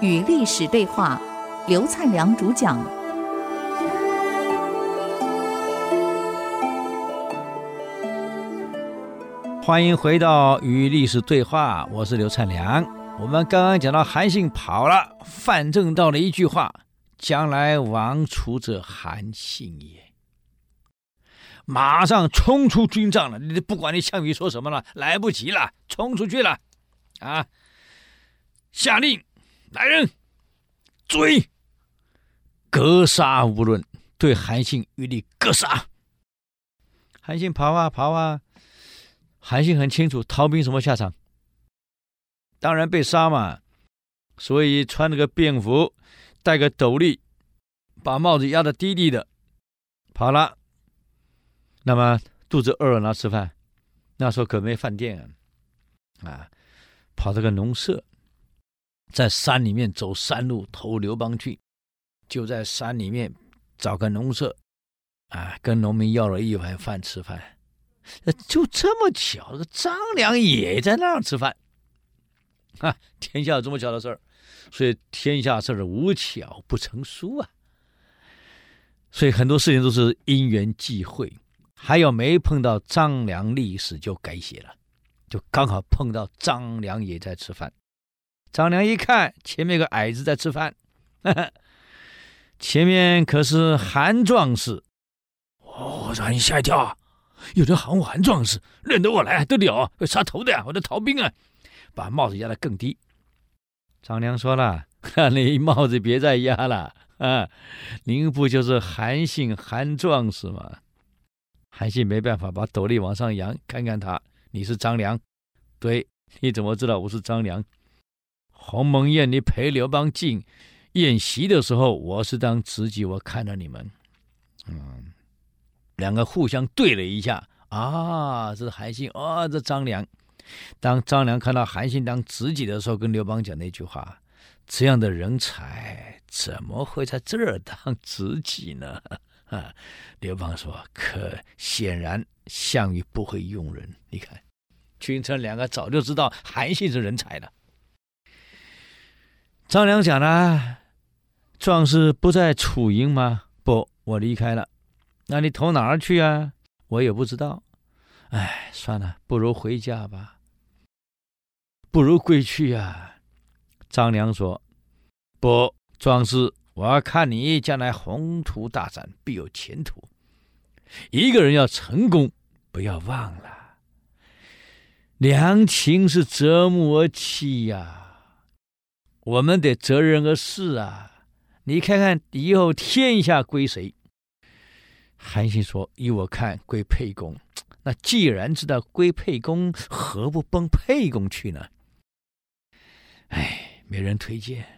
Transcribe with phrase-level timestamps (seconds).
[0.00, 1.20] 与历史对话，
[1.66, 2.78] 刘灿良主讲。
[9.62, 12.82] 欢迎回到与历史对话，我是刘灿良。
[13.20, 16.72] 我们刚刚讲到韩信跑了，范正道了一句话
[17.18, 20.07] ：“将来王除者韩信也。”
[21.70, 26.58] 马上冲出军帐了，你不管你项羽说什么了，来不及了，冲出去了，
[27.20, 27.46] 啊！
[28.72, 29.22] 下令，
[29.70, 30.10] 来人，
[31.06, 31.50] 追，
[32.70, 33.84] 格杀无论，
[34.16, 35.84] 对韩信予以格杀。
[37.20, 38.40] 韩信跑啊跑啊，
[39.38, 41.12] 韩信很清楚逃兵什么下场，
[42.58, 43.58] 当然被杀嘛，
[44.38, 45.94] 所以穿了个便服，
[46.42, 47.20] 戴个斗笠，
[48.02, 49.28] 把帽子压得低低的，
[50.14, 50.56] 跑了。
[51.88, 52.20] 那么
[52.50, 53.50] 肚子饿了哪吃饭？
[54.18, 55.18] 那时候可没饭店
[56.20, 56.28] 啊！
[56.28, 56.50] 啊，
[57.16, 58.04] 跑这个农舍，
[59.10, 61.58] 在山里面走山路投刘邦去，
[62.28, 63.32] 就在山里面
[63.78, 64.54] 找个农舍，
[65.28, 67.42] 啊，跟农民要了一碗饭吃饭。
[68.46, 71.56] 就这么巧，这个张良也在那儿吃饭。
[72.80, 74.20] 啊，天下有这么巧的事儿，
[74.70, 77.48] 所以天下事儿无巧不成书啊。
[79.10, 81.32] 所以很多事情都是因缘际会。
[81.80, 84.74] 还有没碰到张良，历史就改写了，
[85.30, 87.72] 就刚好碰到张良也在吃饭。
[88.52, 90.74] 张良一看前面有个矮子在吃饭，
[91.22, 91.52] 呵呵，
[92.58, 94.82] 前面可是韩壮士，
[95.60, 96.98] 哦，让人吓一跳！
[97.54, 100.64] 有人喊我韩壮士，认得我来得了，会杀头的呀！
[100.66, 101.32] 我的逃兵啊，
[101.94, 102.98] 把帽子压得更低。
[104.02, 104.86] 张良说了
[105.32, 107.48] ：“你帽子别再压了啊，
[108.04, 110.78] 您不就是韩信韩壮士吗？”
[111.70, 114.20] 韩信没办法，把斗笠往上扬，看看他，
[114.50, 115.18] 你是张良？
[115.78, 116.06] 对，
[116.40, 117.64] 你怎么知道我是张良？
[118.50, 120.44] 鸿门宴，你陪刘邦进
[120.92, 123.90] 宴席的时候，我是当知己，我看到你们，
[124.66, 125.12] 嗯，
[125.96, 130.06] 两个互相对了一下，啊，这是韩信，哦，这张良。
[130.80, 134.20] 当张良看到韩信当知己的时候，跟刘邦讲那句话：
[134.66, 139.00] 这样的人才怎么会在这儿当知己呢？
[139.48, 139.74] 啊，
[140.20, 143.96] 刘邦说：“可显然项羽不会用人。
[144.10, 144.38] 你看，
[145.00, 147.50] 君臣两个早就知道韩信是人才了。”
[149.66, 150.78] 张良讲了
[151.58, 153.44] ：“壮士不在楚营吗？
[153.62, 154.68] 不，我离开了。
[155.28, 156.52] 那你投哪儿去啊？
[156.88, 157.62] 我也不知道。
[158.28, 160.38] 哎，算了，不如回家吧。
[161.90, 163.16] 不如归去呀、”
[163.88, 164.60] 张良说
[165.40, 170.00] ：“不，壮士。”我看你将来宏图大展，必有前途。
[171.10, 172.30] 一个人要成功，
[172.70, 173.78] 不要忘了，
[175.16, 178.20] 良禽是择木而栖呀。
[179.24, 181.24] 我们得择人而事啊。
[181.64, 183.92] 你看看以后天下归谁？
[185.16, 187.34] 韩信说：“依我看，归沛公。
[187.82, 191.66] 那既然知道归沛公，何不奔沛公去呢？”
[193.30, 194.77] 哎，没人推荐。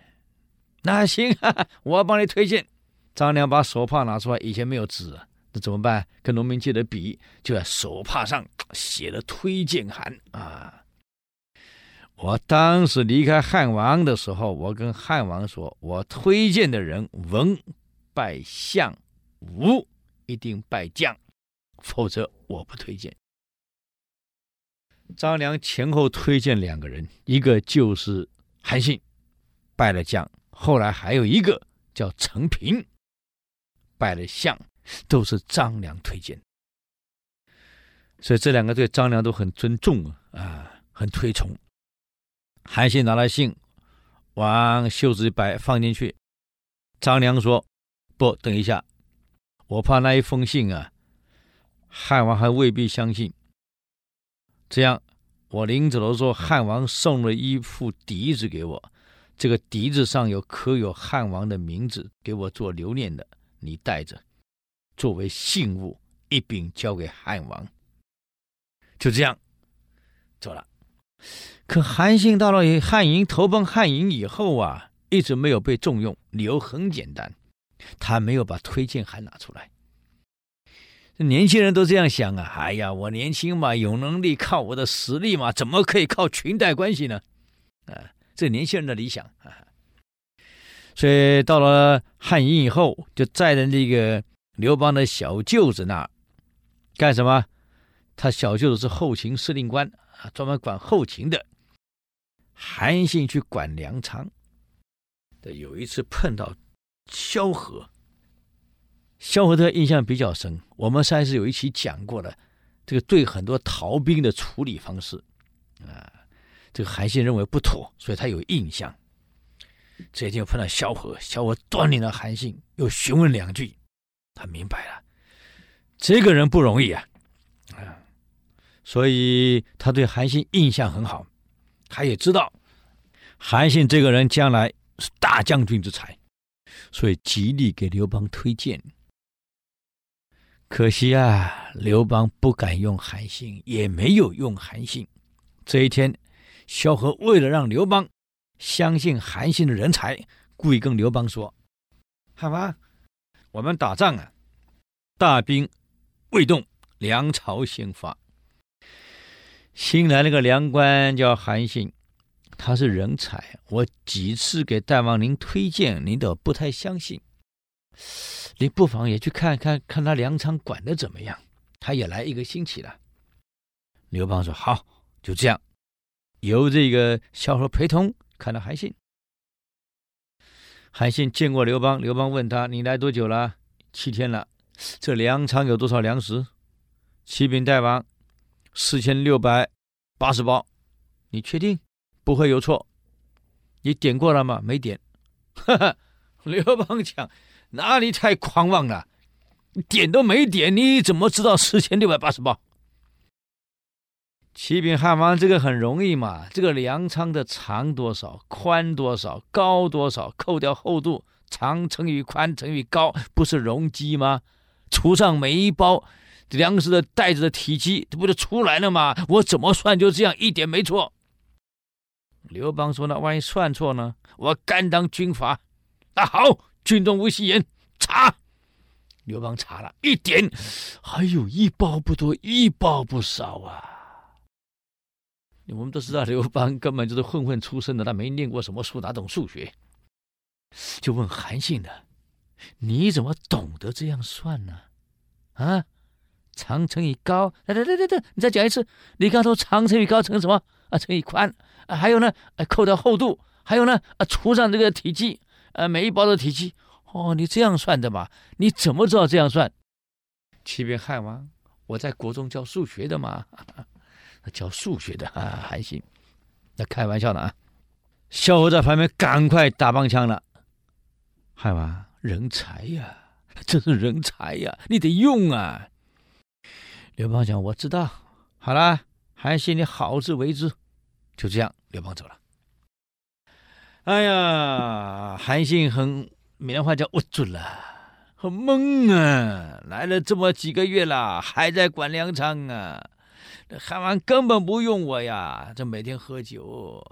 [0.83, 2.67] 那行，哈哈，我帮你推荐。
[3.15, 5.19] 张良把手帕拿出来，以前没有纸，
[5.53, 6.07] 那怎么办？
[6.23, 10.85] 跟农民借的笔，就在手帕上写了推荐函啊。
[12.17, 17.59] 我当时离开汉王的时候，我跟汉王说，我推荐的人，文
[18.15, 18.97] 拜相，
[19.41, 19.87] 武
[20.27, 21.17] 一定拜将，
[21.79, 23.15] 否则我不推荐。
[25.17, 28.29] 张良前后推荐两个人，一个就是
[28.63, 29.01] 韩信，
[29.75, 30.31] 拜了将。
[30.63, 32.85] 后来还有一个叫陈平，
[33.97, 34.61] 拜了相，
[35.09, 36.39] 都是张良推荐，
[38.19, 41.49] 所以这两个对张良都很尊重啊，很推崇。
[42.65, 43.57] 韩信拿了信，
[44.35, 46.15] 往袖子里摆，放进去。
[47.01, 47.65] 张良说
[48.19, 48.85] ：“不，等一下，
[49.67, 50.93] 我怕那一封信啊，
[51.89, 53.33] 汉王还未必相信。
[54.69, 55.03] 这样，
[55.49, 58.93] 我临走的时候，汉王送了一副笛子给我。”
[59.41, 63.27] 这个笛子上有刻有汉王的名字，给我做留念的，
[63.61, 64.21] 你带着，
[64.99, 65.99] 作为信物
[66.29, 67.67] 一并交给汉王。
[68.99, 69.39] 就这样，
[70.43, 70.67] 走了。
[71.67, 77.33] 可韩信到了汉营，投奔汉营以后啊，一直没有被重用，理由很简单，
[77.99, 79.71] 他没有把推荐函拿出来。
[81.17, 87.23] 年轻人都这样想啊，哎呀，我年轻嘛，有能力，靠我的实力嘛，怎么可以靠裙带关系呢？
[87.87, 88.13] 啊。
[88.41, 89.69] 这年轻人的理想啊，
[90.97, 94.25] 所以到了汉营以后，就在了那个
[94.57, 96.11] 刘邦的小舅子那儿
[96.97, 97.45] 干什么？
[98.17, 101.45] 他小舅子是后勤司令官啊，专门管后勤的。
[102.55, 104.31] 韩信去管粮仓，
[105.43, 106.57] 有一次碰到
[107.13, 107.91] 萧何，
[109.19, 110.59] 萧何的印象比较深。
[110.79, 112.35] 我们上一次有一期讲过了，
[112.87, 115.23] 这个对很多逃兵的处理方式
[115.87, 116.20] 啊，
[116.73, 118.95] 这个韩信认为不妥，所以他有印象。
[120.13, 123.77] 这一天又碰到萧何，萧何端领了韩信，又询问两句，
[124.35, 125.03] 他明白了，
[125.99, 127.05] 这个人不容易啊，
[127.77, 127.99] 啊，
[128.83, 131.27] 所以他对韩信印象很好。
[131.89, 132.53] 他也知道
[133.37, 136.17] 韩信这个人将来是大将军之才，
[136.93, 138.81] 所以极力给刘邦推荐。
[140.69, 145.07] 可惜啊，刘邦不敢用韩信，也没有用韩信。
[145.67, 146.17] 这一天，
[146.71, 148.09] 萧何为了让刘邦
[148.61, 150.17] 相信韩信的人才，
[150.55, 151.53] 故意跟刘邦说
[152.33, 152.77] ：“好吧，
[153.51, 154.33] 我们打仗啊，
[155.19, 155.69] 大兵
[156.31, 156.65] 未动，
[156.99, 158.17] 粮草先发。”
[159.75, 161.93] 新来那个粮官叫韩信，
[162.57, 163.59] 他是人才。
[163.71, 167.21] 我几次给大王您推荐，您都不太相信。
[168.59, 171.37] 你不妨也去看看，看他粮仓管得怎么样。
[171.81, 173.01] 他也来一个星期了。
[174.11, 174.87] 刘邦说：“好，
[175.21, 175.61] 就这样，
[176.41, 178.95] 由这个萧何陪同看到韩信。”
[180.93, 183.55] 韩信见过刘邦，刘邦问他：“你来多久了
[183.93, 184.49] ？”“七天了。
[184.99, 186.47] ”“这粮仓有多少粮食
[187.25, 188.05] ？”“启禀大王。”
[188.73, 189.69] 四千六百
[190.17, 190.65] 八十包，
[191.31, 191.79] 你确定
[192.23, 192.87] 不会有错？
[193.83, 194.61] 你点过了吗？
[194.63, 195.01] 没点。
[195.55, 195.97] 哈哈，
[196.45, 197.29] 刘邦讲，
[197.71, 199.09] 哪里太狂妄了？
[199.89, 202.61] 点都没点，你怎么知道四千六百八十包？
[204.63, 206.47] 启禀汉王，这个很容易嘛。
[206.51, 214.43] 这个粮仓的长多少，宽多少，高多少，扣掉厚度，长乘以宽乘以高，不是容积吗？
[214.91, 216.05] 除上每一包。
[216.51, 219.15] 粮食的袋子的体积，这不就出来了吗？
[219.29, 221.15] 我怎么算就这样，一点没错。
[222.43, 224.15] 刘邦说：“那万一算错呢？
[224.37, 225.61] 我甘当军阀。”
[226.15, 227.65] 那好，军中无戏言，
[227.99, 228.35] 查。
[229.25, 230.51] 刘邦查了一点，
[231.03, 233.90] 还有一包不多，一包不少啊。
[235.73, 239.73] 我们都知道刘邦根本就是混混出身的，他没念过什么书，哪懂数学？
[241.01, 242.05] 就问韩信的
[242.79, 244.81] ：“你怎么懂得这样算呢？”
[245.55, 245.85] 啊？
[246.53, 248.87] 长乘以高，来来来来，你再讲一次。
[249.17, 250.99] 你刚说长乘以高乘什么啊？
[250.99, 251.55] 乘以宽
[251.87, 251.97] 啊？
[251.97, 252.33] 还有呢？
[252.57, 254.01] 啊，扣掉厚度，还有呢？
[254.19, 255.41] 啊，除上这个体积，
[255.73, 256.75] 啊，每一包的体积。
[257.13, 258.29] 哦，你这样算的嘛？
[258.59, 259.73] 你怎么知道这样算？
[260.65, 261.49] 欺骗汉王，
[261.87, 263.47] 我在国中教数学的嘛，
[264.53, 266.03] 教数学的啊， 还行。
[266.77, 267.53] 那开玩笑的啊。
[268.31, 270.43] 萧何在旁边赶快打帮腔了。
[271.55, 273.17] 汉王，人才呀，
[273.67, 275.89] 真是人才呀，你得用啊。
[277.17, 278.09] 刘邦讲：“我知道，
[278.59, 279.01] 好了，
[279.35, 280.73] 韩信你好自为之。”
[281.37, 282.37] 就这样，刘邦走了。
[284.05, 287.79] 哎呀，韩信很闽南话叫无助了，
[288.37, 289.83] 很懵啊！
[289.87, 293.11] 来了这么几个月了，还在管粮仓啊？
[293.79, 297.05] 汉王根本不用我呀，这每天喝酒，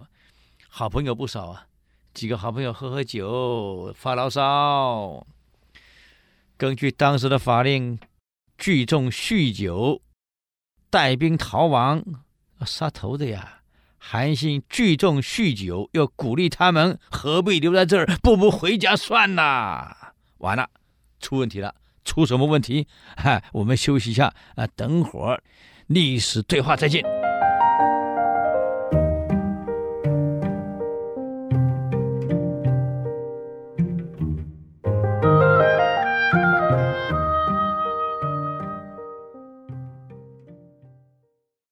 [0.68, 1.66] 好朋友不少啊，
[2.14, 5.26] 几个好朋友喝喝酒，发牢骚。
[6.56, 7.98] 根据当时的法令。
[8.58, 10.02] 聚众酗酒，
[10.90, 12.02] 带兵逃亡，
[12.66, 13.60] 杀头的呀！
[13.98, 18.04] 韩信聚众酗酒，又鼓励他们，何必留在这儿？
[18.20, 20.14] 不如回家算了。
[20.38, 20.68] 完了，
[21.20, 21.72] 出问题了！
[22.08, 22.86] 出什么问题？
[23.16, 25.42] 哈，我们休息一下啊，等会儿
[25.88, 27.17] 历史对话再见。